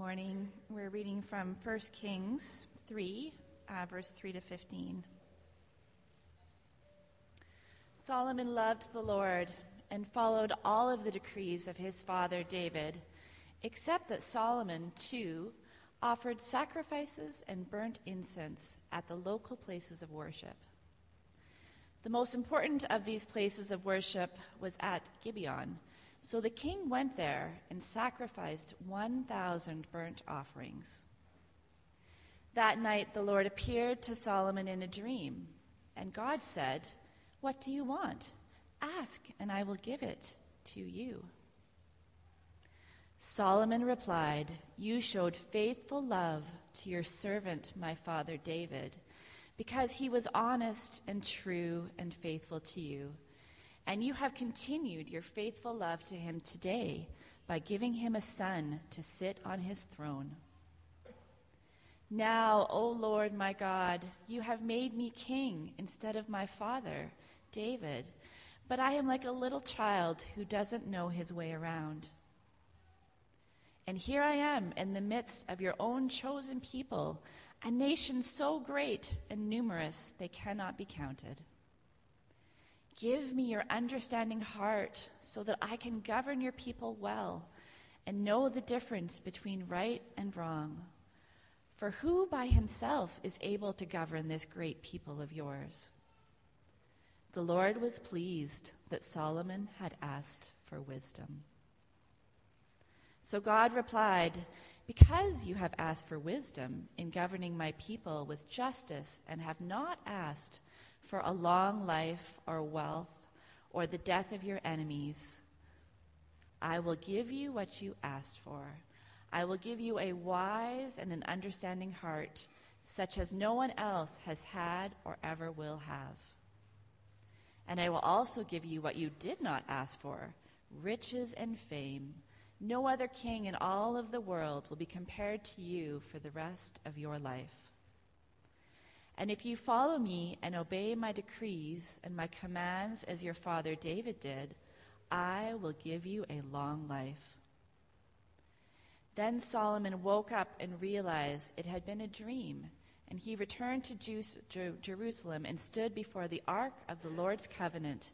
[0.00, 0.48] morning.
[0.70, 3.34] We're reading from 1 Kings 3,
[3.68, 5.04] uh, verse 3 to 15.
[7.98, 9.50] Solomon loved the Lord
[9.90, 12.98] and followed all of the decrees of his father David,
[13.62, 15.52] except that Solomon, too,
[16.02, 20.56] offered sacrifices and burnt incense at the local places of worship.
[22.04, 25.78] The most important of these places of worship was at Gibeon
[26.22, 31.02] so the king went there and sacrificed 1,000 burnt offerings.
[32.54, 35.48] That night the Lord appeared to Solomon in a dream,
[35.96, 36.86] and God said,
[37.40, 38.30] What do you want?
[38.82, 40.34] Ask, and I will give it
[40.72, 41.24] to you.
[43.18, 46.44] Solomon replied, You showed faithful love
[46.82, 48.96] to your servant, my father David,
[49.56, 53.12] because he was honest and true and faithful to you
[53.86, 57.08] and you have continued your faithful love to him today
[57.46, 60.30] by giving him a son to sit on his throne.
[62.10, 67.10] Now, O Lord my God, you have made me king instead of my father,
[67.52, 68.04] David,
[68.68, 72.08] but I am like a little child who doesn't know his way around.
[73.86, 77.22] And here I am in the midst of your own chosen people,
[77.64, 81.40] a nation so great and numerous they cannot be counted.
[83.00, 87.48] Give me your understanding heart so that I can govern your people well
[88.06, 90.82] and know the difference between right and wrong.
[91.76, 95.90] For who by himself is able to govern this great people of yours?
[97.32, 101.44] The Lord was pleased that Solomon had asked for wisdom.
[103.22, 104.32] So God replied,
[104.86, 109.98] Because you have asked for wisdom in governing my people with justice and have not
[110.04, 110.60] asked
[111.10, 113.08] for a long life or wealth
[113.72, 115.42] or the death of your enemies.
[116.62, 118.62] I will give you what you asked for.
[119.32, 122.46] I will give you a wise and an understanding heart,
[122.84, 126.16] such as no one else has had or ever will have.
[127.66, 130.32] And I will also give you what you did not ask for
[130.80, 132.14] riches and fame.
[132.60, 136.30] No other king in all of the world will be compared to you for the
[136.30, 137.69] rest of your life.
[139.20, 143.74] And if you follow me and obey my decrees and my commands as your father
[143.74, 144.54] David did,
[145.12, 147.36] I will give you a long life.
[149.16, 152.70] Then Solomon woke up and realized it had been a dream,
[153.10, 154.24] and he returned to
[154.80, 158.12] Jerusalem and stood before the ark of the Lord's covenant,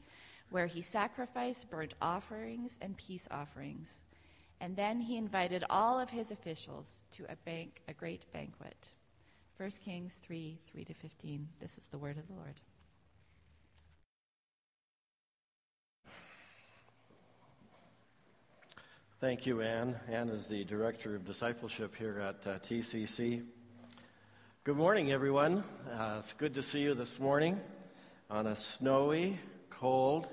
[0.51, 4.01] where he sacrificed burnt offerings and peace offerings.
[4.61, 8.91] And then he invited all of his officials to a, bank, a great banquet.
[9.59, 11.49] 1 Kings 3 3 to 15.
[11.61, 12.61] This is the word of the Lord.
[19.19, 19.97] Thank you, Anne.
[20.11, 23.45] Anne is the Director of Discipleship here at uh, TCC.
[24.65, 25.65] Good morning, everyone.
[25.91, 27.59] Uh, it's good to see you this morning
[28.29, 29.39] on a snowy,
[29.71, 30.29] cold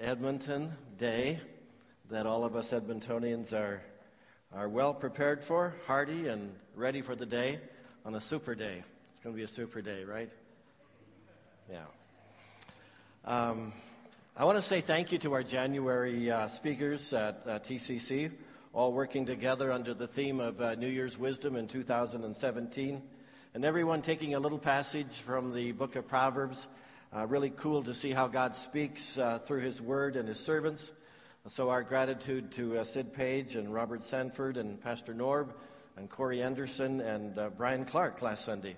[0.00, 1.38] Edmonton day
[2.10, 3.80] that all of us Edmontonians are,
[4.52, 7.60] are well prepared for, hearty, and ready for the day
[8.04, 8.82] on a super day.
[9.10, 10.30] It's going to be a super day, right?
[11.70, 11.84] Yeah.
[13.24, 13.72] Um,
[14.36, 18.30] I want to say thank you to our January uh, speakers at uh, TCC,
[18.72, 23.02] all working together under the theme of uh, New Year's Wisdom in 2017.
[23.52, 26.66] And everyone taking a little passage from the book of Proverbs.
[27.14, 30.92] Uh, really cool to see how God speaks uh, through his word and his servants.
[31.48, 35.48] So, our gratitude to uh, Sid Page and Robert Sanford and Pastor Norb
[35.96, 38.76] and Corey Anderson and uh, Brian Clark last Sunday.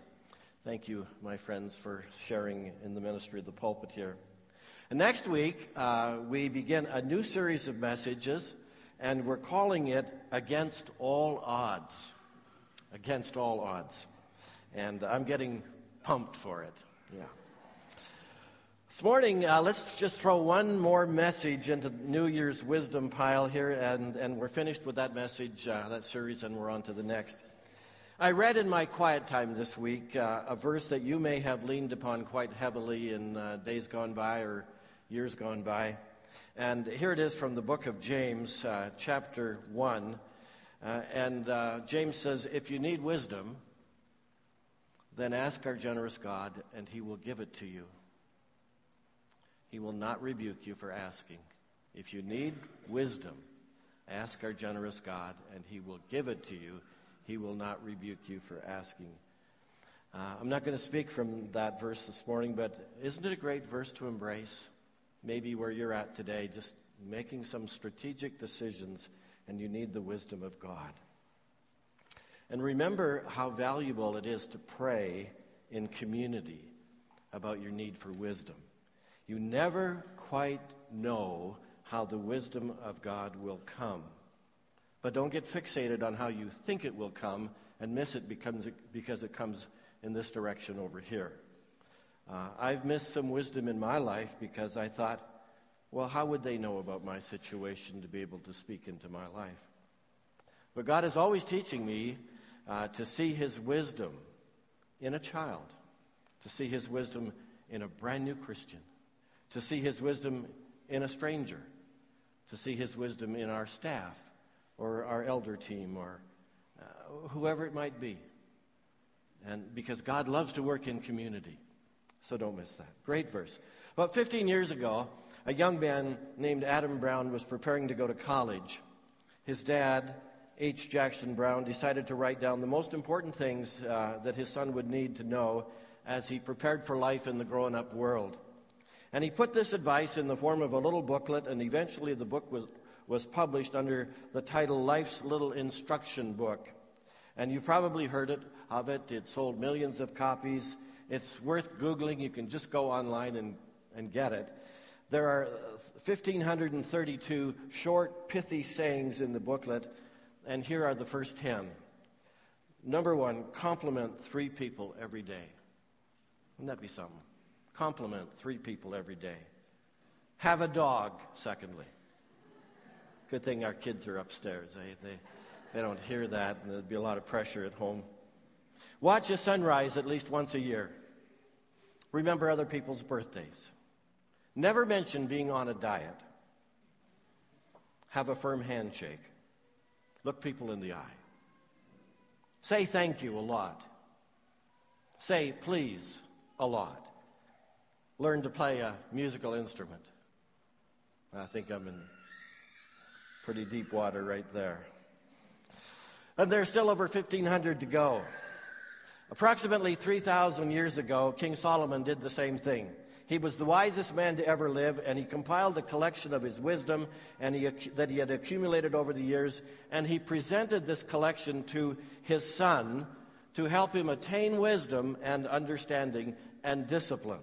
[0.65, 4.17] Thank you, my friends, for sharing in the ministry of the pulpit here.
[4.91, 8.55] And next week, uh, we begin a new series of messages,
[9.01, 12.13] and we're calling it Against All Odds.
[12.95, 14.07] Against All Odds.
[14.75, 15.63] And I'm getting
[16.05, 16.75] pumped for it.
[17.17, 17.25] Yeah.
[18.93, 23.71] This morning, uh, let's just throw one more message into New Year's wisdom pile here,
[23.71, 27.03] and, and we're finished with that message, uh, that series, and we're on to the
[27.03, 27.43] next.
[28.21, 31.65] I read in my quiet time this week uh, a verse that you may have
[31.65, 34.67] leaned upon quite heavily in uh, days gone by or
[35.09, 35.97] years gone by.
[36.55, 40.19] And here it is from the book of James, uh, chapter 1.
[40.85, 43.57] Uh, and James says, If you need wisdom,
[45.17, 47.87] then ask our generous God, and he will give it to you.
[49.73, 51.39] He will not rebuke you for asking.
[51.95, 52.53] If you need
[52.89, 53.33] wisdom,
[54.07, 56.83] ask our generous God, and He will give it to you.
[57.25, 59.15] He will not rebuke you for asking.
[60.15, 63.37] Uh, I'm not going to speak from that verse this morning, but isn't it a
[63.37, 64.69] great verse to embrace?
[65.25, 66.75] Maybe where you're at today, just
[67.09, 69.09] making some strategic decisions,
[69.49, 70.93] and you need the wisdom of God.
[72.51, 75.31] And remember how valuable it is to pray
[75.71, 76.61] in community
[77.33, 78.57] about your need for wisdom.
[79.27, 80.61] You never quite
[80.93, 84.03] know how the wisdom of God will come.
[85.03, 89.23] But don't get fixated on how you think it will come and miss it because
[89.23, 89.67] it, comes
[90.03, 91.33] in this direction over here.
[92.31, 95.29] Uh, I've missed some wisdom in my life because I thought,
[95.91, 99.27] well, how would they know about my situation to be able to speak into my
[99.35, 99.69] life?
[100.75, 102.17] But God is always teaching me
[102.69, 104.13] uh, to see His wisdom
[105.01, 105.67] in a child,
[106.45, 107.33] to see His wisdom
[107.69, 108.79] in a brand new Christian,
[109.53, 110.47] to see His wisdom
[110.89, 111.61] in a stranger,
[112.51, 114.19] to see His wisdom in our staff
[114.79, 116.21] or our elder team or
[116.81, 118.19] uh, whoever it might be.
[119.47, 121.59] And because God loves to work in community.
[122.21, 122.89] So don't miss that.
[123.05, 123.59] Great verse.
[123.97, 125.09] About 15 years ago,
[125.47, 128.81] a young man named Adam Brown was preparing to go to college.
[129.45, 130.15] His dad,
[130.59, 130.89] H.
[130.89, 134.89] Jackson Brown, decided to write down the most important things uh, that his son would
[134.89, 135.67] need to know
[136.07, 138.39] as he prepared for life in the grown up world.
[139.13, 142.25] And he put this advice in the form of a little booklet, and eventually the
[142.25, 142.65] book was,
[143.07, 146.69] was published under the title Life's Little Instruction Book.
[147.37, 149.11] And you've probably heard it, of it.
[149.11, 150.77] It sold millions of copies.
[151.11, 152.21] It's worth Googling.
[152.21, 153.55] You can just go online and,
[153.95, 154.49] and get it.
[155.11, 155.49] There are
[156.07, 159.95] 1,532 short, pithy sayings in the booklet,
[160.47, 161.69] and here are the first 10.
[162.83, 165.51] Number one, compliment three people every day.
[166.57, 167.21] Wouldn't that be something?
[167.75, 169.39] Compliment three people every day.
[170.39, 171.87] Have a dog, secondly.
[173.31, 174.71] Good thing our kids are upstairs.
[175.03, 175.11] They,
[175.73, 178.03] they don't hear that, and there'd be a lot of pressure at home.
[179.01, 180.91] Watch a sunrise at least once a year.
[182.13, 183.71] Remember other people's birthdays.
[184.55, 186.21] Never mention being on a diet.
[188.09, 189.23] Have a firm handshake.
[190.25, 191.15] Look people in the eye.
[192.61, 193.83] Say thank you a lot.
[195.19, 196.21] Say please
[196.61, 197.09] a lot.
[198.23, 200.01] Learn to play a musical instrument.
[201.37, 202.01] I think I'm in
[203.45, 204.79] pretty deep water right there.
[206.39, 208.23] And there's still over 1,500 to go.
[209.33, 212.91] Approximately 3,000 years ago, King Solomon did the same thing.
[213.27, 216.61] He was the wisest man to ever live, and he compiled a collection of his
[216.61, 217.09] wisdom
[217.41, 217.67] and he,
[217.97, 223.05] that he had accumulated over the years, and he presented this collection to his son
[223.55, 227.41] to help him attain wisdom and understanding and discipline.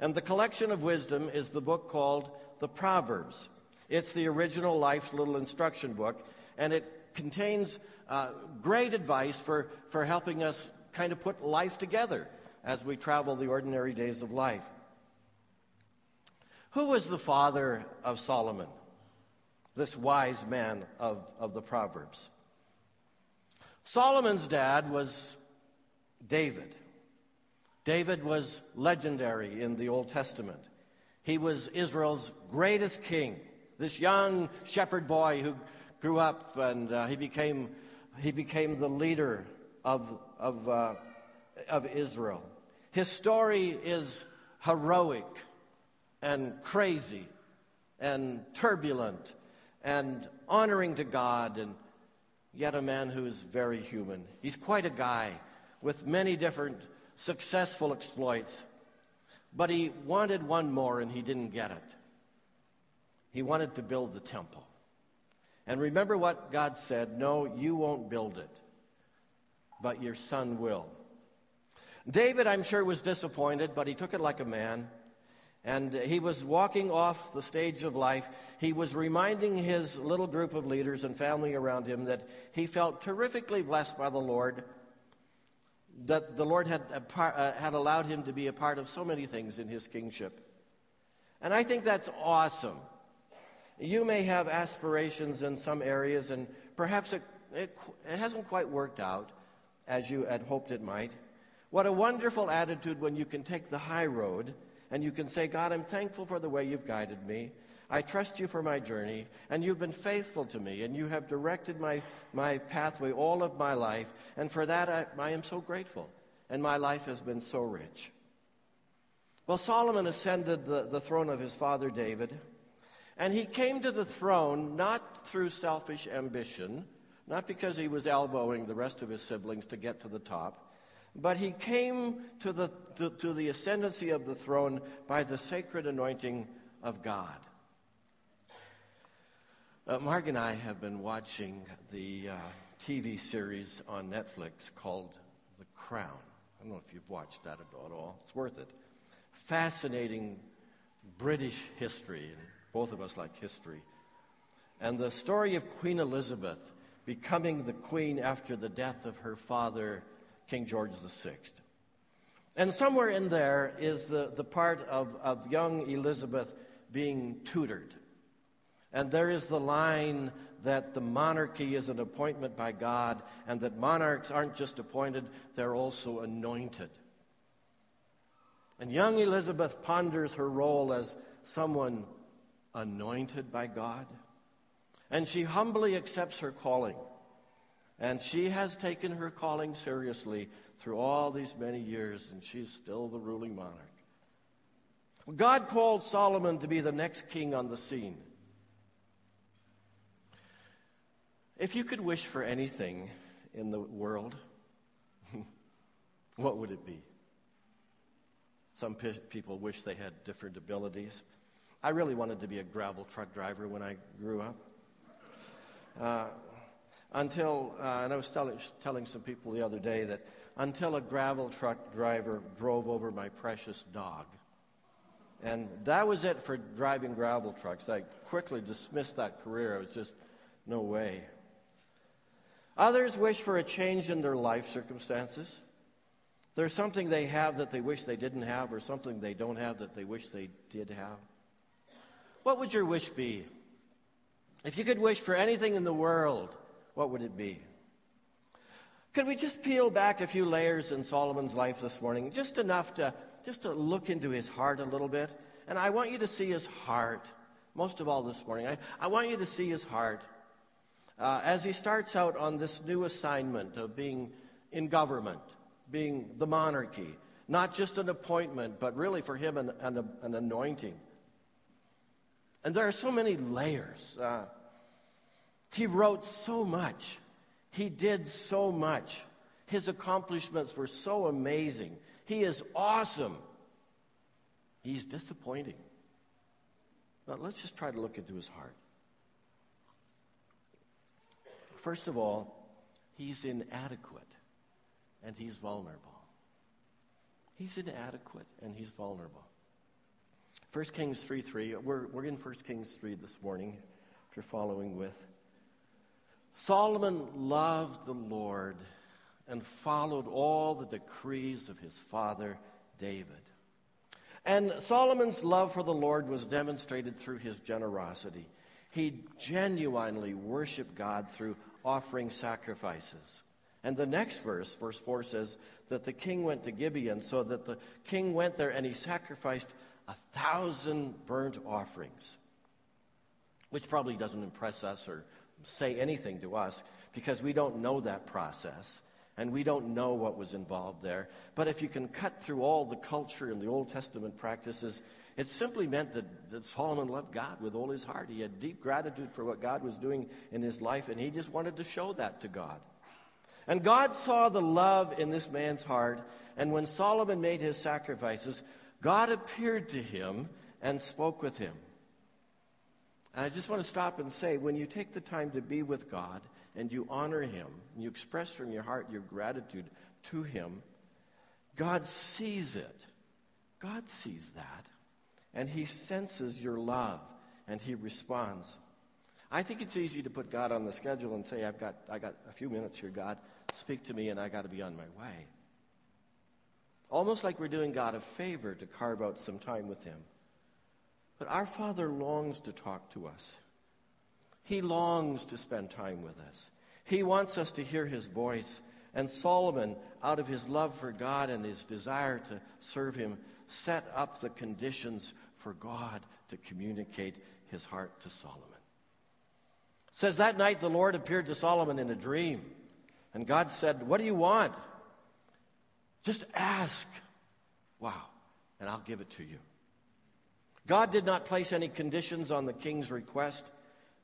[0.00, 3.48] And the collection of wisdom is the book called the Proverbs.
[3.88, 6.26] It's the original Life's Little Instruction book,
[6.58, 8.28] and it contains uh,
[8.60, 12.28] great advice for, for helping us kind of put life together
[12.64, 14.64] as we travel the ordinary days of life.
[16.70, 18.66] Who was the father of Solomon,
[19.76, 22.28] this wise man of, of the Proverbs?
[23.84, 25.36] Solomon's dad was
[26.26, 26.74] David.
[27.84, 30.60] David was legendary in the Old Testament.
[31.22, 33.38] He was Israel's greatest king,
[33.78, 35.54] this young shepherd boy who
[36.00, 37.70] grew up and uh, he, became,
[38.20, 39.44] he became the leader
[39.84, 40.94] of, of, uh,
[41.68, 42.42] of Israel.
[42.92, 44.24] His story is
[44.60, 45.26] heroic
[46.22, 47.26] and crazy
[48.00, 49.34] and turbulent
[49.82, 51.74] and honoring to God, and
[52.54, 54.24] yet a man who is very human.
[54.40, 55.32] He's quite a guy
[55.82, 56.80] with many different
[57.16, 58.64] successful exploits,
[59.54, 61.94] but he wanted one more and he didn't get it.
[63.32, 64.66] He wanted to build the temple.
[65.66, 68.60] And remember what God said no, you won't build it
[69.84, 70.86] but your son will.
[72.10, 74.88] David, I'm sure, was disappointed, but he took it like a man.
[75.62, 78.26] And he was walking off the stage of life.
[78.58, 83.02] He was reminding his little group of leaders and family around him that he felt
[83.02, 84.64] terrifically blessed by the Lord,
[86.06, 86.82] that the Lord had,
[87.16, 90.40] uh, had allowed him to be a part of so many things in his kingship.
[91.40, 92.76] And I think that's awesome.
[93.78, 96.46] You may have aspirations in some areas, and
[96.76, 97.22] perhaps it,
[97.54, 97.76] it,
[98.08, 99.30] it hasn't quite worked out
[99.86, 101.12] as you had hoped it might.
[101.70, 104.54] What a wonderful attitude when you can take the high road
[104.90, 107.50] and you can say, God, I'm thankful for the way you've guided me.
[107.90, 111.28] I trust you for my journey, and you've been faithful to me, and you have
[111.28, 115.60] directed my, my pathway all of my life, and for that I, I am so
[115.60, 116.08] grateful,
[116.48, 118.10] and my life has been so rich.
[119.46, 122.30] Well, Solomon ascended the, the throne of his father David,
[123.16, 126.86] and he came to the throne not through selfish ambition,
[127.26, 130.72] not because he was elbowing the rest of his siblings to get to the top,
[131.14, 135.86] but he came to the, to, to the ascendancy of the throne by the sacred
[135.86, 136.48] anointing
[136.82, 137.36] of God.
[139.86, 142.36] Uh, Mark and I have been watching the uh,
[142.88, 145.10] TV series on Netflix called
[145.58, 146.08] The Crown.
[146.08, 148.18] I don't know if you've watched that at all.
[148.22, 148.70] It's worth it.
[149.32, 150.40] Fascinating
[151.18, 152.38] British history, and
[152.72, 153.82] both of us like history.
[154.80, 156.72] And the story of Queen Elizabeth
[157.04, 160.02] becoming the queen after the death of her father,
[160.48, 161.32] King George VI.
[162.56, 166.54] And somewhere in there is the, the part of, of young Elizabeth
[166.90, 167.92] being tutored.
[168.94, 170.30] And there is the line
[170.62, 175.74] that the monarchy is an appointment by God, and that monarchs aren't just appointed, they're
[175.74, 176.88] also anointed.
[178.78, 182.04] And young Elizabeth ponders her role as someone
[182.74, 184.06] anointed by God.
[185.10, 186.96] And she humbly accepts her calling.
[187.98, 190.48] And she has taken her calling seriously
[190.78, 193.74] through all these many years, and she's still the ruling monarch.
[195.36, 198.18] God called Solomon to be the next king on the scene.
[201.58, 203.08] If you could wish for anything
[203.54, 204.34] in the world,
[206.36, 207.00] what would it be?
[208.72, 211.22] Some p- people wish they had different abilities.
[211.80, 214.56] I really wanted to be a gravel truck driver when I grew up.
[216.00, 216.24] Uh,
[217.12, 221.00] until, uh, and I was tell- telling some people the other day that until a
[221.00, 224.26] gravel truck driver drove over my precious dog.
[225.44, 227.88] And that was it for driving gravel trucks.
[227.88, 229.76] I quickly dismissed that career.
[229.76, 230.14] It was just
[230.66, 231.22] no way.
[232.76, 235.60] Others wish for a change in their life circumstances.
[236.56, 239.78] There's something they have that they wish they didn't have, or something they don't have
[239.78, 241.18] that they wish they did have.
[242.42, 243.44] What would your wish be?
[244.64, 246.54] If you could wish for anything in the world,
[246.94, 247.60] what would it be?
[249.12, 252.30] Could we just peel back a few layers in Solomon's life this morning?
[252.30, 253.14] Just enough to
[253.44, 255.30] just to look into his heart a little bit.
[255.68, 257.30] And I want you to see his heart,
[257.74, 258.66] most of all this morning.
[258.66, 260.22] I, I want you to see his heart
[261.18, 264.32] uh, as he starts out on this new assignment of being
[264.72, 265.40] in government,
[265.90, 267.14] being the monarchy,
[267.48, 270.94] not just an appointment, but really for him an, an, an anointing.
[272.64, 274.16] And there are so many layers.
[274.20, 274.46] Uh,
[275.72, 277.18] he wrote so much,
[277.70, 279.22] he did so much.
[279.66, 281.96] His accomplishments were so amazing.
[282.26, 283.36] He is awesome.
[284.82, 285.74] He's disappointing.
[287.26, 288.74] But let's just try to look into his heart.
[291.84, 292.56] First of all,
[293.18, 294.22] he's inadequate
[295.22, 296.18] and he's vulnerable.
[297.56, 299.44] He's inadequate and he's vulnerable.
[300.72, 301.76] 1 Kings 3 3.
[301.76, 303.76] We're, we're in 1 Kings 3 this morning,
[304.30, 305.26] if you're following with.
[306.54, 308.76] Solomon loved the Lord
[309.46, 312.56] and followed all the decrees of his father
[312.98, 313.42] David.
[314.46, 318.46] And Solomon's love for the Lord was demonstrated through his generosity.
[318.90, 323.42] He genuinely worshiped God through offering sacrifices.
[323.82, 325.56] And the next verse, verse 4 says
[325.88, 329.74] that the king went to Gibeon, so that the king went there and he sacrificed
[330.08, 332.38] a thousand burnt offerings,
[333.70, 335.24] which probably doesn't impress us or
[335.62, 336.82] say anything to us
[337.14, 339.00] because we don't know that process
[339.36, 341.28] and we don't know what was involved there.
[341.54, 345.02] But if you can cut through all the culture and the Old Testament practices,
[345.36, 348.28] it simply meant that, that Solomon loved God with all his heart.
[348.30, 351.50] He had deep gratitude for what God was doing in his life, and he just
[351.50, 352.80] wanted to show that to God.
[353.66, 356.20] And God saw the love in this man's heart,
[356.56, 358.62] and when Solomon made his sacrifices,
[359.02, 360.48] God appeared to him
[360.80, 361.72] and spoke with him.
[363.34, 365.82] And I just want to stop and say when you take the time to be
[365.82, 366.42] with God
[366.76, 369.84] and you honor him, and you express from your heart your gratitude
[370.24, 370.82] to him,
[371.76, 373.06] God sees it.
[373.80, 374.86] God sees that
[375.54, 377.20] and he senses your love
[377.66, 378.78] and he responds.
[379.50, 382.18] I think it's easy to put God on the schedule and say, I've got, I
[382.18, 383.38] got a few minutes here, God.
[383.72, 385.46] Speak to me, and I got to be on my way.
[387.08, 390.18] Almost like we're doing God a favor to carve out some time with him.
[391.38, 393.52] But our Father longs to talk to us.
[394.64, 396.70] He longs to spend time with us.
[397.04, 398.80] He wants us to hear his voice.
[399.14, 404.10] And Solomon, out of his love for God and his desire to serve him, set
[404.14, 407.36] up the conditions for God to communicate
[407.68, 408.62] his heart to Solomon.
[410.08, 412.62] It says that night the Lord appeared to Solomon in a dream,
[413.32, 414.72] and God said, What do you want?
[416.22, 417.08] Just ask.
[418.00, 418.22] Wow,
[418.80, 419.58] and I'll give it to you.
[420.86, 423.66] God did not place any conditions on the king's request,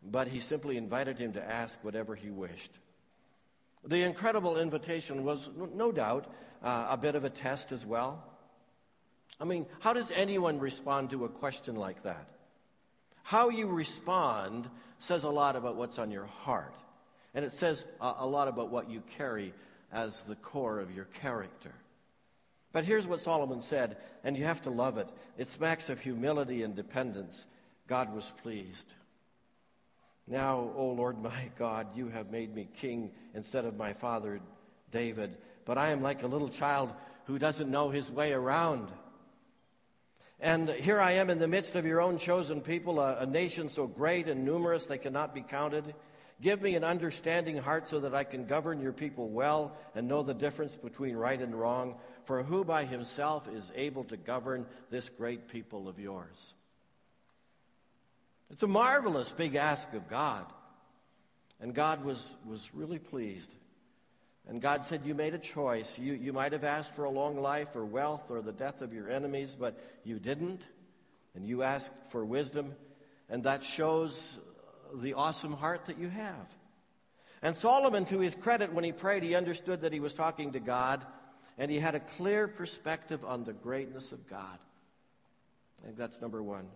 [0.02, 2.70] but he simply invited him to ask whatever he wished.
[3.84, 6.26] The incredible invitation was, no doubt,
[6.62, 8.22] uh, a bit of a test as well.
[9.40, 12.26] I mean, how does anyone respond to a question like that?
[13.22, 14.68] How you respond
[14.98, 16.74] says a lot about what's on your heart.
[17.34, 19.54] And it says a, lot about what you carry
[19.92, 21.72] as the core of your character.
[22.72, 25.08] But here's what Solomon said, and you have to love it.
[25.38, 27.46] It smacks of humility and dependence.
[27.86, 28.92] God was pleased.
[30.26, 34.40] Now, O Lord my God, you have made me king instead of my father
[34.90, 36.92] David, but I am like a little child
[37.26, 38.88] who doesn't know his way around.
[40.40, 43.68] And here I am in the midst of your own chosen people, a, a nation
[43.68, 45.94] so great and numerous they cannot be counted.
[46.40, 50.22] Give me an understanding heart so that I can govern your people well and know
[50.22, 51.96] the difference between right and wrong.
[52.24, 56.54] For who by himself is able to govern this great people of yours?
[58.50, 60.46] It's a marvelous big ask of God.
[61.60, 63.54] And God was, was really pleased.
[64.48, 65.98] And God said, You made a choice.
[65.98, 68.92] You, you might have asked for a long life or wealth or the death of
[68.92, 70.66] your enemies, but you didn't.
[71.34, 72.74] And you asked for wisdom.
[73.28, 74.38] And that shows
[74.94, 76.54] the awesome heart that you have.
[77.42, 80.60] And Solomon, to his credit, when he prayed, he understood that he was talking to
[80.60, 81.04] God,
[81.56, 84.58] and he had a clear perspective on the greatness of God.
[85.80, 86.66] I think that's number one.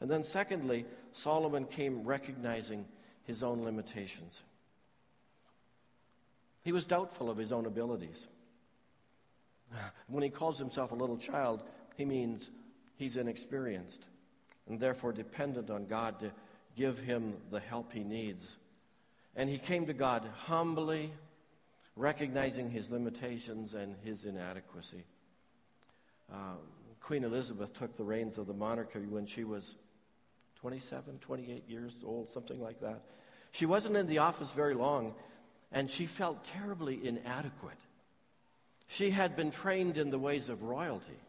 [0.00, 2.84] And then, secondly, Solomon came recognizing
[3.24, 4.42] his own limitations.
[6.68, 8.26] He was doubtful of his own abilities.
[10.06, 11.62] When he calls himself a little child,
[11.96, 12.50] he means
[12.96, 14.04] he's inexperienced
[14.68, 16.30] and therefore dependent on God to
[16.76, 18.58] give him the help he needs.
[19.34, 21.10] And he came to God humbly,
[21.96, 25.04] recognizing his limitations and his inadequacy.
[26.30, 26.56] Uh,
[27.00, 29.76] Queen Elizabeth took the reins of the monarchy when she was
[30.56, 33.00] 27, 28 years old, something like that.
[33.52, 35.14] She wasn't in the office very long,
[35.72, 37.78] and she felt terribly inadequate.
[38.86, 41.20] She had been trained in the ways of royalty,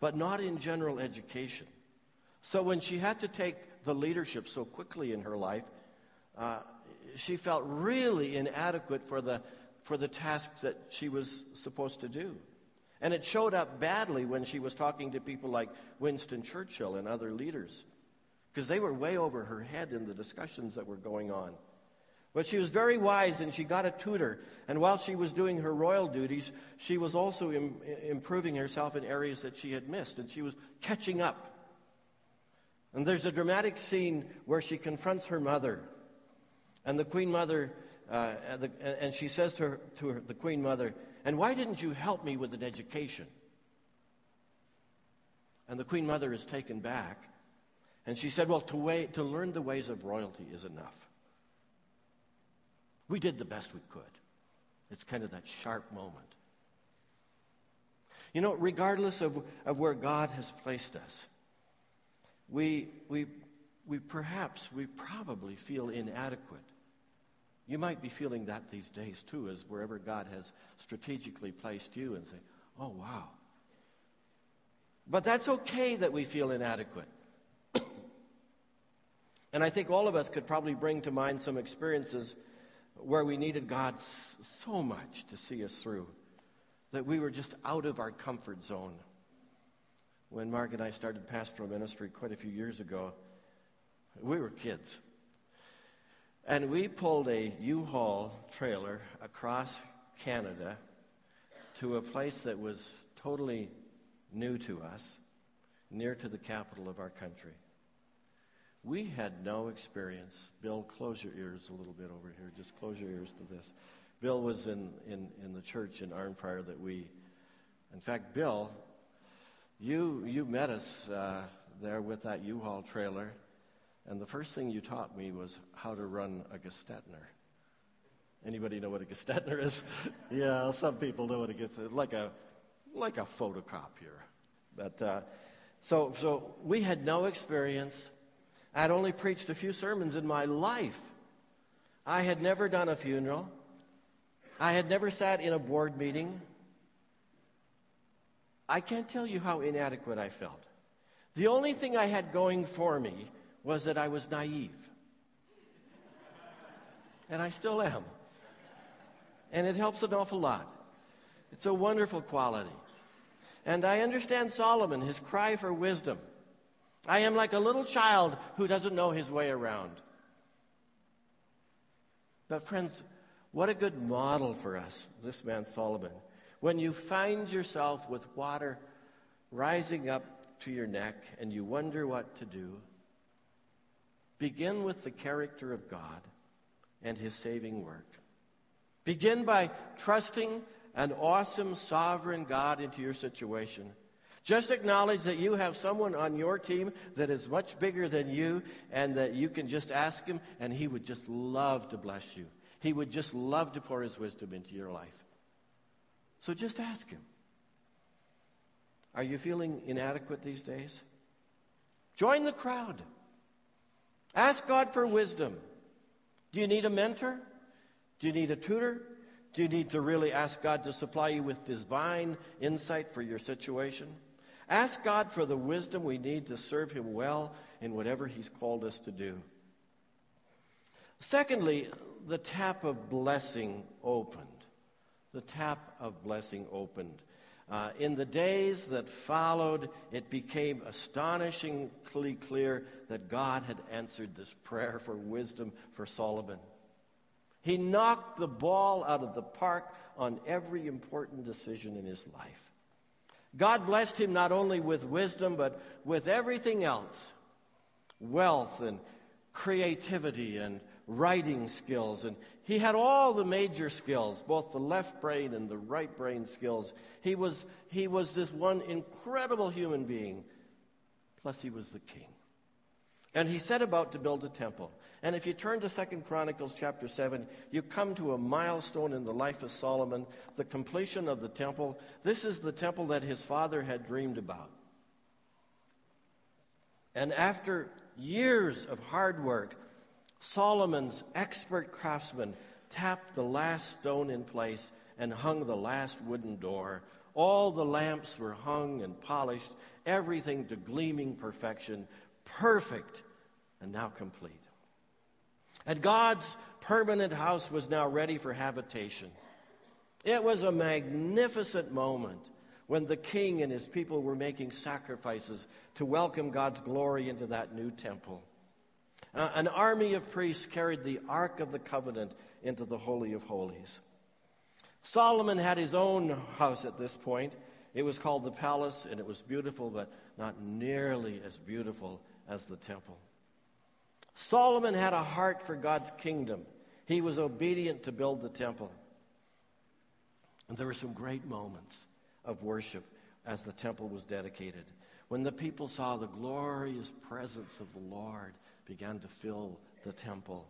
[0.00, 1.66] but not in general education.
[2.42, 5.64] So when she had to take the leadership so quickly in her life,
[6.38, 6.58] uh,
[7.16, 9.40] she felt really inadequate for the,
[9.82, 12.36] for the tasks that she was supposed to do.
[13.00, 15.68] And it showed up badly when she was talking to people like
[15.98, 17.84] Winston Churchill and other leaders,
[18.52, 21.52] because they were way over her head in the discussions that were going on.
[22.34, 24.40] But she was very wise and she got a tutor.
[24.68, 29.04] And while she was doing her royal duties, she was also Im- improving herself in
[29.04, 30.18] areas that she had missed.
[30.18, 31.54] And she was catching up
[32.94, 35.80] and there's a dramatic scene where she confronts her mother.
[36.84, 37.72] And the queen mother,
[38.08, 38.34] uh,
[39.00, 40.94] and she says to, her, to her, the queen mother,
[41.24, 43.26] And why didn't you help me with an education?
[45.68, 47.20] And the queen mother is taken back.
[48.06, 50.94] And she said, Well, to, way, to learn the ways of royalty is enough.
[53.08, 54.02] We did the best we could.
[54.90, 56.26] It's kind of that sharp moment.
[58.32, 61.26] You know, regardless of, of where God has placed us,
[62.48, 63.26] we, we,
[63.86, 66.60] we perhaps, we probably feel inadequate.
[67.66, 72.14] You might be feeling that these days too, as wherever God has strategically placed you
[72.16, 72.36] and say,
[72.78, 73.24] oh, wow.
[75.06, 77.08] But that's okay that we feel inadequate.
[79.52, 82.36] and I think all of us could probably bring to mind some experiences
[83.00, 86.06] where we needed God so much to see us through
[86.92, 88.94] that we were just out of our comfort zone
[90.34, 93.12] when Mark and I started pastoral ministry quite a few years ago,
[94.20, 94.98] we were kids.
[96.44, 99.80] And we pulled a U-Haul trailer across
[100.24, 100.76] Canada
[101.78, 103.70] to a place that was totally
[104.32, 105.18] new to us,
[105.88, 107.52] near to the capital of our country.
[108.84, 110.50] We had no experience.
[110.62, 112.52] Bill, close your ears a little bit over here.
[112.56, 113.72] Just close your ears to this.
[114.20, 117.08] Bill was in, in, in the church in Arnprior that we,
[117.92, 118.70] in fact, Bill
[119.80, 121.42] you, you met us uh,
[121.82, 123.32] there with that U-Haul trailer,
[124.08, 127.26] and the first thing you taught me was how to run a Gestetner.
[128.46, 129.84] Anybody know what a Gestetner is?
[130.30, 131.92] yeah, some people know what Gestetner is.
[131.92, 132.30] Like a,
[132.94, 134.16] like a photocopier.
[134.76, 135.20] But, uh,
[135.80, 138.10] so, so we had no experience.
[138.74, 141.00] I'd only preached a few sermons in my life.
[142.06, 143.48] I had never done a funeral.
[144.58, 146.40] I had never sat in a board meeting.
[148.68, 150.62] I can't tell you how inadequate I felt.
[151.36, 153.30] The only thing I had going for me
[153.62, 154.70] was that I was naive.
[157.30, 158.04] And I still am.
[159.52, 160.66] And it helps an awful lot.
[161.52, 162.70] It's a wonderful quality.
[163.64, 166.18] And I understand Solomon, his cry for wisdom.
[167.06, 169.92] I am like a little child who doesn't know his way around.
[172.48, 173.02] But, friends,
[173.52, 176.12] what a good model for us, this man Solomon.
[176.60, 178.78] When you find yourself with water
[179.50, 180.24] rising up
[180.60, 182.80] to your neck and you wonder what to do,
[184.38, 186.20] begin with the character of God
[187.02, 188.06] and his saving work.
[189.04, 190.62] Begin by trusting
[190.94, 193.90] an awesome sovereign God into your situation.
[194.44, 198.62] Just acknowledge that you have someone on your team that is much bigger than you
[198.92, 202.44] and that you can just ask him and he would just love to bless you.
[202.80, 205.08] He would just love to pour his wisdom into your life.
[206.42, 207.22] So just ask him.
[209.14, 211.02] Are you feeling inadequate these days?
[212.16, 213.00] Join the crowd.
[214.34, 215.56] Ask God for wisdom.
[216.52, 217.38] Do you need a mentor?
[218.20, 219.00] Do you need a tutor?
[219.54, 223.38] Do you need to really ask God to supply you with divine insight for your
[223.38, 224.08] situation?
[224.68, 228.84] Ask God for the wisdom we need to serve Him well in whatever He's called
[228.84, 229.40] us to do.
[231.20, 231.88] Secondly,
[232.26, 234.46] the tap of blessing opened.
[235.32, 237.22] The tap of blessing opened.
[237.70, 244.54] Uh, in the days that followed, it became astonishingly clear that God had answered this
[244.64, 246.58] prayer for wisdom for Solomon.
[247.62, 252.73] He knocked the ball out of the park on every important decision in his life.
[253.56, 257.32] God blessed him not only with wisdom, but with everything else
[258.20, 258.98] wealth and
[259.52, 262.24] creativity and writing skills.
[262.24, 266.46] And he had all the major skills, both the left brain and the right brain
[266.46, 266.92] skills.
[267.20, 270.44] He was, he was this one incredible human being.
[271.42, 272.26] Plus, he was the king.
[273.34, 274.90] And he set about to build a temple.
[275.24, 279.24] And if you turn to Second Chronicles chapter 7, you come to a milestone in
[279.24, 281.98] the life of Solomon, the completion of the temple.
[282.24, 284.68] This is the temple that his father had dreamed about.
[287.14, 289.76] And after years of hard work,
[290.40, 292.54] Solomon's expert craftsman
[292.90, 297.02] tapped the last stone in place and hung the last wooden door.
[297.32, 299.72] All the lamps were hung and polished,
[300.04, 302.06] everything to gleaming perfection,
[302.44, 303.22] perfect
[303.80, 304.63] and now complete.
[305.86, 309.30] And God's permanent house was now ready for habitation.
[310.24, 312.40] It was a magnificent moment
[312.86, 315.66] when the king and his people were making sacrifices
[315.96, 318.42] to welcome God's glory into that new temple.
[319.34, 323.42] Uh, an army of priests carried the Ark of the Covenant into the Holy of
[323.44, 324.00] Holies.
[325.02, 327.52] Solomon had his own house at this point.
[327.94, 332.66] It was called the palace, and it was beautiful, but not nearly as beautiful as
[332.66, 333.18] the temple.
[334.34, 336.62] Solomon had a heart for God's kingdom.
[337.06, 338.90] He was obedient to build the temple.
[340.68, 342.06] And there were some great moments
[342.44, 343.04] of worship
[343.46, 344.84] as the temple was dedicated.
[345.28, 348.54] When the people saw the glorious presence of the Lord
[348.86, 350.66] began to fill the temple.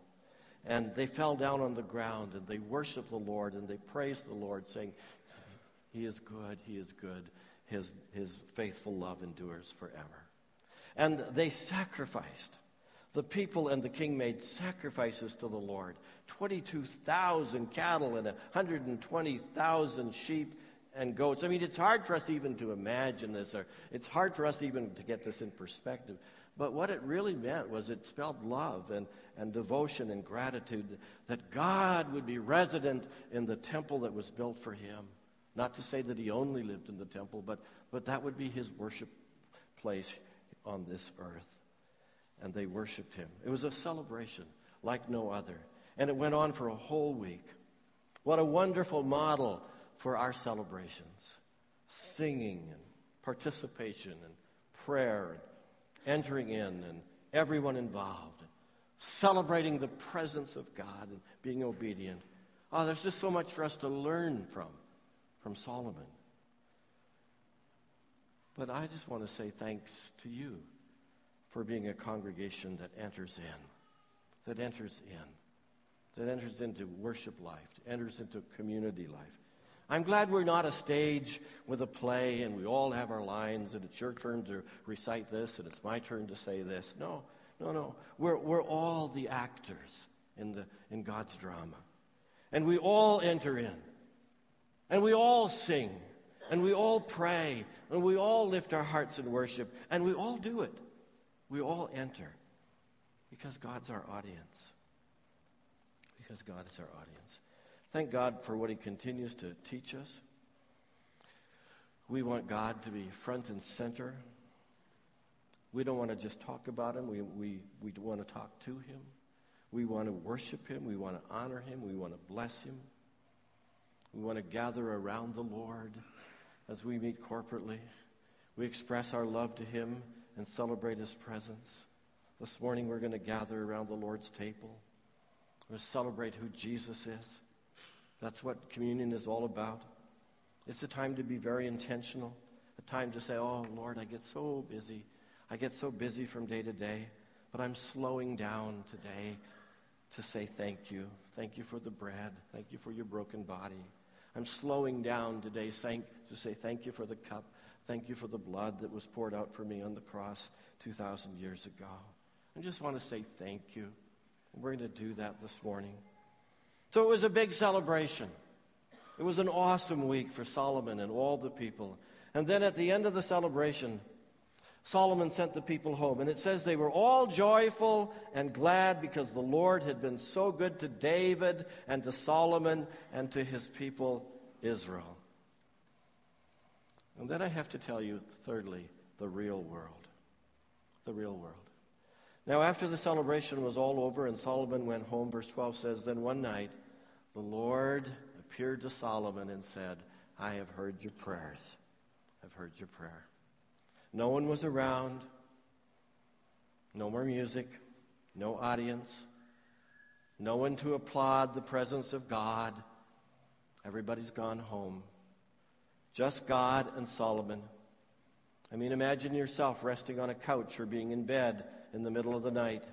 [0.65, 4.27] And they fell down on the ground and they worshiped the Lord and they praised
[4.27, 4.93] the Lord, saying,
[5.91, 7.23] He is good, He is good.
[7.65, 10.23] His, his faithful love endures forever.
[10.95, 12.53] And they sacrificed.
[13.15, 15.95] The people and the king made sacrifices to the Lord
[16.27, 20.59] 22,000 cattle and 120,000 sheep
[20.93, 21.45] and goats.
[21.45, 24.61] I mean, it's hard for us even to imagine this, or it's hard for us
[24.61, 26.17] even to get this in perspective.
[26.57, 30.97] But what it really meant was it spelled love and, and devotion and gratitude
[31.27, 35.05] that God would be resident in the temple that was built for him.
[35.55, 37.59] Not to say that he only lived in the temple, but,
[37.91, 39.07] but that would be his worship
[39.81, 40.17] place
[40.65, 41.54] on this earth.
[42.41, 43.29] And they worshiped him.
[43.45, 44.45] It was a celebration
[44.83, 45.57] like no other.
[45.97, 47.45] And it went on for a whole week.
[48.23, 49.61] What a wonderful model
[49.97, 51.37] for our celebrations
[51.87, 52.81] singing and
[53.21, 54.33] participation and
[54.85, 55.31] prayer
[56.05, 57.01] and entering in and
[57.33, 58.49] everyone involved, and
[58.99, 62.21] celebrating the presence of God and being obedient.
[62.71, 64.67] Oh, there's just so much for us to learn from,
[65.41, 66.05] from Solomon.
[68.57, 70.59] But I just want to say thanks to you
[71.55, 77.79] for being a congregation that enters in, that enters in, that enters into worship life,
[77.87, 79.39] enters into community life.
[79.89, 83.73] I'm glad we're not a stage with a play and we all have our lines
[83.73, 86.93] and it's your turn to recite this and it's my turn to say this.
[86.99, 87.23] No,
[87.61, 87.95] no, no.
[88.17, 91.77] We're, we're all the actors in, the, in God's drama.
[92.51, 93.77] And we all enter in.
[94.89, 95.89] And we all sing.
[96.51, 97.63] And we all pray.
[97.91, 99.73] And we all lift our hearts in worship.
[99.89, 100.73] And we all do it.
[101.49, 102.31] We all enter.
[103.29, 104.71] Because God's our audience.
[106.17, 107.39] Because God is our audience.
[107.91, 110.19] Thank God for what He continues to teach us.
[112.07, 114.15] We want God to be front and center.
[115.73, 118.71] We don't want to just talk about Him, we, we, we want to talk to
[118.71, 119.01] Him.
[119.71, 120.85] We want to worship Him.
[120.85, 121.81] We want to honor Him.
[121.81, 122.79] We want to bless Him.
[124.13, 125.93] We want to gather around the Lord
[126.69, 127.79] as we meet corporately.
[128.55, 130.01] We express our love to Him
[130.37, 131.83] and celebrate His presence.
[132.39, 134.77] This morning we're going to gather around the Lord's table.
[135.61, 137.39] We're going to celebrate who Jesus is.
[138.21, 139.81] That's what communion is all about.
[140.67, 142.35] It's a time to be very intentional,
[142.79, 145.05] a time to say, Oh, Lord, I get so busy.
[145.49, 147.07] I get so busy from day to day,
[147.51, 149.37] but I'm slowing down today
[150.15, 151.05] to say thank you.
[151.35, 152.31] Thank you for the bread.
[152.51, 153.83] Thank you for your broken body.
[154.35, 157.43] I'm slowing down today saying, to say thank you for the cup.
[157.87, 160.49] Thank you for the blood that was poured out for me on the cross
[160.83, 161.85] 2,000 years ago.
[162.57, 163.87] I just want to say thank you.
[164.53, 165.93] We're going to do that this morning.
[166.91, 168.29] So it was a big celebration.
[169.19, 171.97] It was an awesome week for Solomon and all the people.
[172.33, 173.99] And then at the end of the celebration,
[174.83, 176.21] Solomon sent the people home.
[176.21, 180.51] And it says they were all joyful and glad because the Lord had been so
[180.51, 184.25] good to David and to Solomon and to his people
[184.61, 185.17] Israel.
[187.19, 190.07] And then I have to tell you, thirdly, the real world.
[191.05, 191.53] The real world.
[192.47, 196.21] Now, after the celebration was all over and Solomon went home, verse 12 says, Then
[196.21, 196.69] one night
[197.33, 198.05] the Lord
[198.39, 199.97] appeared to Solomon and said,
[200.37, 201.77] I have heard your prayers.
[202.43, 203.25] I've heard your prayer.
[204.13, 205.21] No one was around.
[206.93, 207.69] No more music.
[208.35, 209.23] No audience.
[210.37, 212.73] No one to applaud the presence of God.
[213.85, 215.03] Everybody's gone home.
[216.15, 217.61] Just God and Solomon.
[218.71, 222.35] I mean, imagine yourself resting on a couch or being in bed in the middle
[222.35, 222.85] of the night.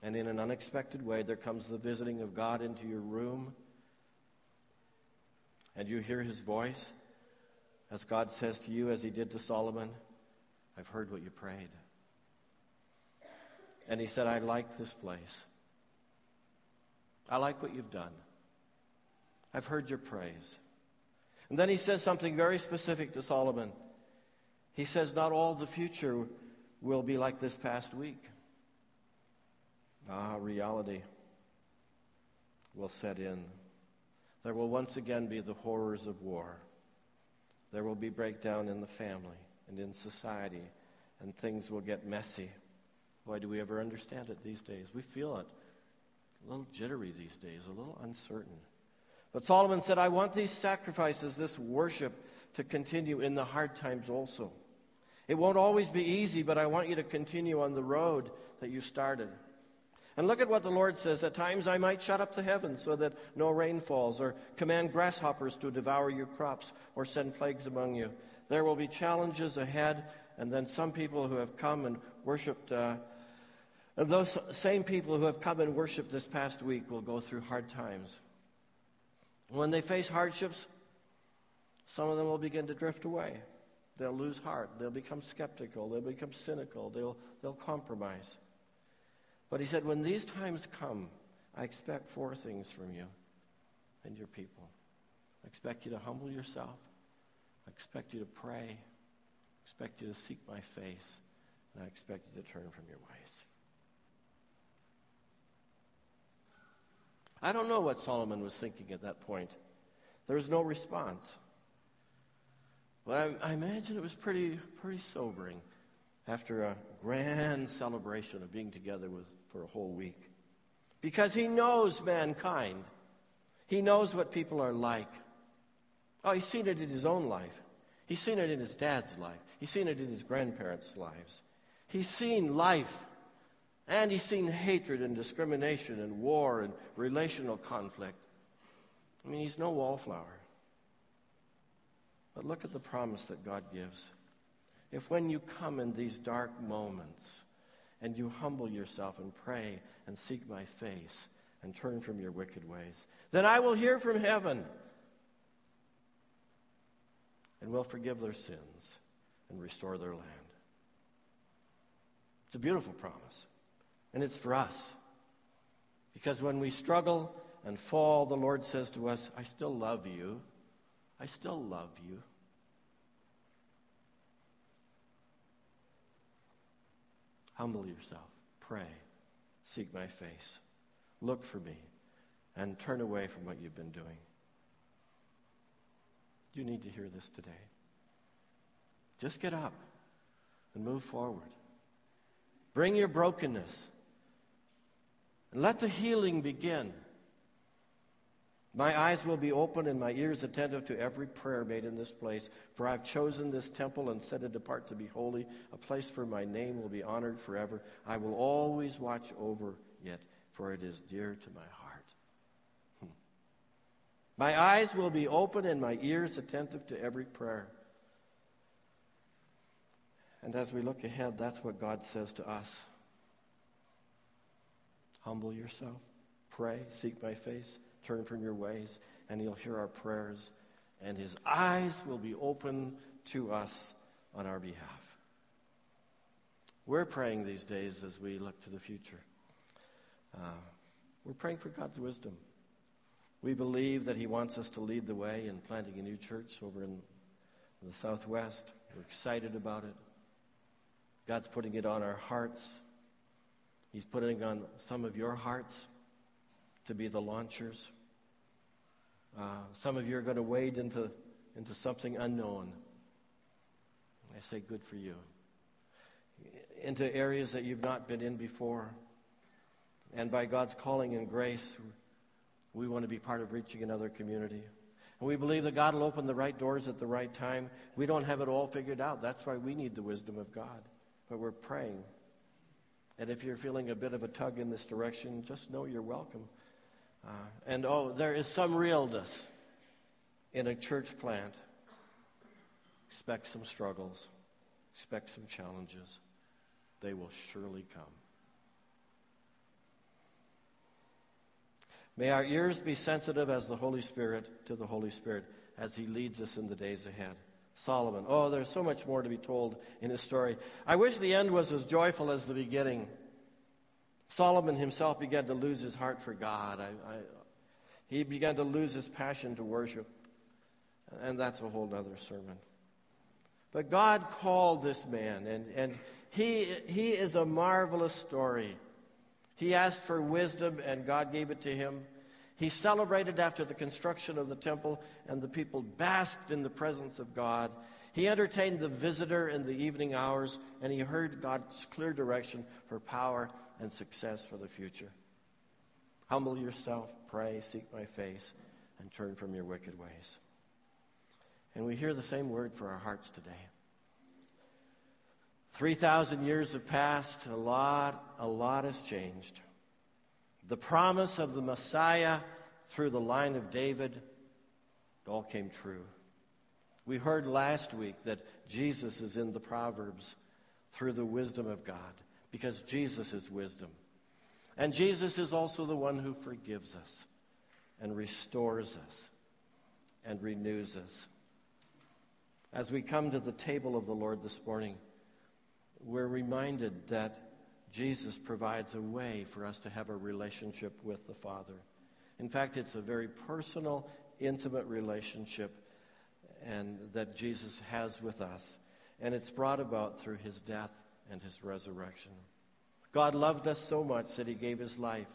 [0.00, 3.52] And in an unexpected way, there comes the visiting of God into your room.
[5.76, 6.92] And you hear his voice
[7.90, 9.90] as God says to you, as he did to Solomon,
[10.78, 11.68] I've heard what you prayed.
[13.88, 15.44] And he said, I like this place.
[17.28, 18.12] I like what you've done.
[19.52, 20.58] I've heard your praise.
[21.48, 23.72] And then he says something very specific to Solomon.
[24.74, 26.26] He says, Not all the future
[26.80, 28.22] will be like this past week.
[30.08, 31.02] Ah, reality
[32.74, 33.44] will set in.
[34.44, 36.56] There will once again be the horrors of war.
[37.72, 39.36] There will be breakdown in the family
[39.68, 40.64] and in society,
[41.20, 42.50] and things will get messy.
[43.24, 44.90] Why do we ever understand it these days?
[44.94, 45.46] We feel it.
[46.46, 48.56] A little jittery these days, a little uncertain.
[49.32, 52.12] But Solomon said, I want these sacrifices, this worship,
[52.54, 54.52] to continue in the hard times also.
[55.28, 58.70] It won't always be easy, but I want you to continue on the road that
[58.70, 59.28] you started.
[60.16, 61.22] And look at what the Lord says.
[61.22, 64.92] At times I might shut up the heavens so that no rain falls, or command
[64.92, 68.10] grasshoppers to devour your crops, or send plagues among you.
[68.48, 70.04] There will be challenges ahead,
[70.36, 72.96] and then some people who have come and worshiped, uh,
[73.96, 77.42] and those same people who have come and worshiped this past week will go through
[77.42, 78.18] hard times.
[79.50, 80.66] When they face hardships,
[81.86, 83.34] some of them will begin to drift away.
[83.98, 84.70] They'll lose heart.
[84.78, 85.88] They'll become skeptical.
[85.88, 86.88] They'll become cynical.
[86.90, 88.36] They'll, they'll compromise.
[89.50, 91.08] But he said, When these times come,
[91.56, 93.04] I expect four things from you
[94.04, 94.68] and your people.
[95.44, 96.78] I expect you to humble yourself.
[97.66, 98.68] I expect you to pray.
[98.68, 101.18] I expect you to seek my face.
[101.74, 103.49] And I expect you to turn from your ways.
[107.42, 109.50] I don't know what Solomon was thinking at that point.
[110.26, 111.38] There was no response.
[113.06, 115.60] But I, I imagine it was pretty, pretty sobering
[116.28, 120.30] after a grand celebration of being together with, for a whole week.
[121.00, 122.84] Because he knows mankind.
[123.66, 125.10] He knows what people are like.
[126.24, 127.62] Oh, he's seen it in his own life.
[128.06, 129.38] He's seen it in his dad's life.
[129.58, 131.42] He's seen it in his grandparents' lives.
[131.88, 133.06] He's seen life
[133.90, 138.16] and he's seen hatred and discrimination and war and relational conflict.
[139.26, 140.38] I mean, he's no wallflower.
[142.36, 144.08] But look at the promise that God gives.
[144.92, 147.42] If when you come in these dark moments
[148.00, 151.26] and you humble yourself and pray and seek my face
[151.64, 154.64] and turn from your wicked ways, then I will hear from heaven
[157.60, 158.98] and will forgive their sins
[159.50, 160.24] and restore their land.
[162.46, 163.46] It's a beautiful promise.
[164.12, 164.92] And it's for us.
[166.14, 170.40] Because when we struggle and fall, the Lord says to us, I still love you.
[171.20, 172.22] I still love you.
[177.54, 178.26] Humble yourself.
[178.60, 178.88] Pray.
[179.64, 180.58] Seek my face.
[181.20, 181.76] Look for me.
[182.56, 184.16] And turn away from what you've been doing.
[186.54, 187.50] You need to hear this today.
[189.20, 189.74] Just get up
[190.74, 191.48] and move forward.
[192.72, 193.88] Bring your brokenness.
[195.52, 196.92] And let the healing begin.
[198.72, 202.12] My eyes will be open and my ears attentive to every prayer made in this
[202.12, 202.50] place.
[202.74, 205.46] For I've chosen this temple and set it apart to be holy.
[205.72, 207.82] A place for my name will be honored forever.
[208.06, 210.20] I will always watch over it,
[210.52, 212.04] for it is dear to my heart.
[213.00, 213.10] Hmm.
[214.36, 217.66] My eyes will be open and my ears attentive to every prayer.
[220.42, 222.82] And as we look ahead, that's what God says to us.
[225.20, 226.00] Humble yourself,
[226.50, 230.50] pray, seek my face, turn from your ways, and he'll hear our prayers,
[231.02, 232.94] and his eyes will be open
[233.26, 233.92] to us
[234.34, 235.00] on our behalf.
[236.86, 239.20] We're praying these days as we look to the future.
[240.34, 240.60] Uh,
[241.24, 242.36] we're praying for God's wisdom.
[243.42, 246.58] We believe that He wants us to lead the way in planting a new church
[246.62, 246.98] over in
[247.82, 248.72] the Southwest.
[248.94, 249.94] We're excited about it.
[251.26, 252.80] God's putting it on our hearts.
[253.92, 255.88] He's putting on some of your hearts
[256.86, 257.90] to be the launchers.
[259.38, 261.10] Uh, some of you are going to wade into,
[261.56, 262.72] into something unknown.
[264.36, 265.14] I say, good for you.
[266.82, 268.94] Into areas that you've not been in before.
[270.14, 271.76] And by God's calling and grace,
[272.72, 274.62] we want to be part of reaching another community.
[275.20, 277.68] And we believe that God will open the right doors at the right time.
[277.96, 279.20] We don't have it all figured out.
[279.20, 280.80] That's why we need the wisdom of God.
[281.28, 282.02] But we're praying.
[283.20, 286.00] And if you're feeling a bit of a tug in this direction, just know you're
[286.00, 286.48] welcome.
[287.22, 287.32] Uh,
[287.66, 289.46] and oh, there is some realness
[290.54, 291.52] in a church plant.
[293.10, 294.28] Expect some struggles,
[294.94, 296.18] expect some challenges.
[297.02, 298.02] They will surely come.
[302.16, 305.44] May our ears be sensitive as the Holy Spirit to the Holy Spirit
[305.76, 307.36] as he leads us in the days ahead.
[307.76, 308.24] Solomon.
[308.28, 310.56] Oh, there's so much more to be told in his story.
[310.86, 313.08] I wish the end was as joyful as the beginning.
[314.28, 316.80] Solomon himself began to lose his heart for God.
[316.80, 317.16] I, I,
[318.08, 320.06] he began to lose his passion to worship.
[321.22, 322.56] And that's a whole other sermon.
[323.72, 325.98] But God called this man, and, and
[326.30, 328.76] he, he is a marvelous story.
[329.56, 332.02] He asked for wisdom, and God gave it to him.
[332.60, 337.18] He celebrated after the construction of the temple, and the people basked in the presence
[337.18, 337.70] of God.
[338.12, 343.00] He entertained the visitor in the evening hours, and he heard God's clear direction for
[343.00, 343.48] power
[343.80, 345.10] and success for the future.
[346.28, 348.52] Humble yourself, pray, seek my face,
[348.98, 350.38] and turn from your wicked ways.
[351.74, 353.68] And we hear the same word for our hearts today.
[355.72, 359.60] 3,000 years have passed, a lot, a lot has changed.
[360.70, 362.38] The promise of the Messiah
[362.90, 366.04] through the line of David it all came true.
[367.06, 370.36] We heard last week that Jesus is in the Proverbs
[370.92, 371.96] through the wisdom of God
[372.52, 373.88] because Jesus is wisdom.
[374.78, 377.24] And Jesus is also the one who forgives us
[378.00, 379.28] and restores us
[380.24, 381.26] and renews us.
[382.72, 384.94] As we come to the table of the Lord this morning,
[386.04, 387.49] we're reminded that
[387.92, 391.74] Jesus provides a way for us to have a relationship with the Father.
[392.38, 395.72] In fact, it's a very personal, intimate relationship
[396.66, 398.78] and that Jesus has with us.
[399.20, 400.90] And it's brought about through his death
[401.30, 402.32] and his resurrection.
[403.12, 405.26] God loved us so much that he gave his life,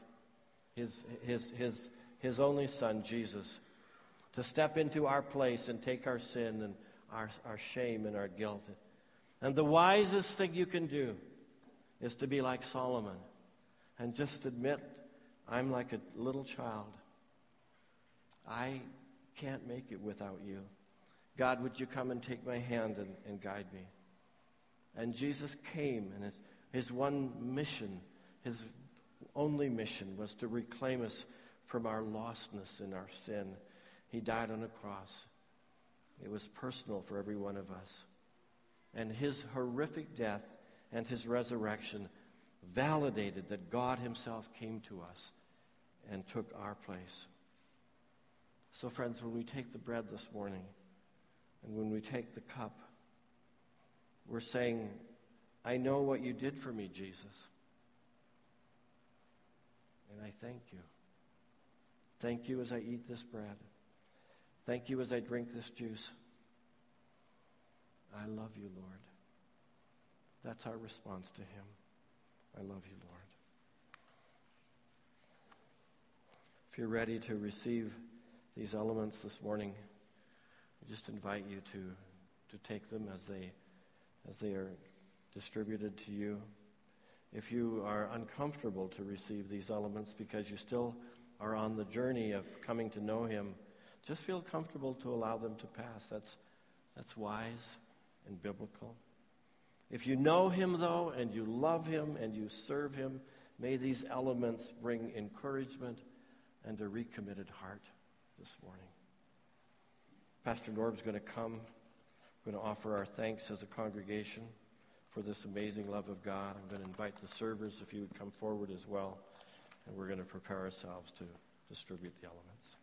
[0.75, 1.89] his, his, his,
[2.19, 3.59] his only son, Jesus,
[4.33, 6.73] to step into our place and take our sin and
[7.11, 8.67] our, our shame and our guilt.
[9.41, 11.15] And the wisest thing you can do
[12.01, 13.17] is to be like Solomon
[13.99, 14.79] and just admit,
[15.47, 16.91] I'm like a little child.
[18.47, 18.81] I
[19.35, 20.61] can't make it without you.
[21.37, 23.81] God, would you come and take my hand and, and guide me?
[24.95, 27.99] And Jesus came, and his, his one mission,
[28.43, 28.63] his
[29.35, 31.25] only mission, was to reclaim us
[31.65, 33.47] from our lostness and our sin.
[34.07, 35.25] He died on a cross.
[36.23, 38.05] It was personal for every one of us.
[38.93, 40.43] And his horrific death
[40.95, 42.07] and his resurrection
[42.71, 45.33] validated that God himself came to us
[46.09, 47.27] and took our place.
[48.71, 50.63] So, friends, when we take the bread this morning
[51.65, 52.79] and when we take the cup,
[54.25, 54.89] we're saying,
[55.65, 57.49] I know what you did for me, Jesus.
[60.11, 60.79] And I thank you.
[62.21, 63.57] Thank you as I eat this bread.
[64.65, 66.09] Thank you as I drink this juice.
[68.17, 68.99] I love you, Lord.
[70.45, 71.63] That's our response to him.
[72.55, 73.23] I love you, Lord.
[76.71, 77.91] If you're ready to receive
[78.55, 81.79] these elements this morning, I just invite you to,
[82.51, 83.51] to take them as they,
[84.29, 84.69] as they are
[85.33, 86.39] distributed to you.
[87.33, 90.95] If you are uncomfortable to receive these elements because you still
[91.41, 93.55] are on the journey of coming to know Him,
[94.05, 96.05] just feel comfortable to allow them to pass.
[96.07, 96.37] That's,
[96.95, 97.77] that's wise
[98.27, 98.95] and biblical.
[99.91, 103.21] If you know Him, though, and you love Him and you serve Him,
[103.59, 105.99] May these elements bring encouragement
[106.65, 107.83] and a recommitted heart
[108.37, 108.85] this morning.
[110.43, 111.61] Pastor Norb's going to come.
[112.45, 114.43] We're going to offer our thanks as a congregation
[115.09, 116.55] for this amazing love of God.
[116.61, 119.19] I'm going to invite the servers if you would come forward as well.
[119.87, 121.23] And we're going to prepare ourselves to
[121.69, 122.75] distribute the elements.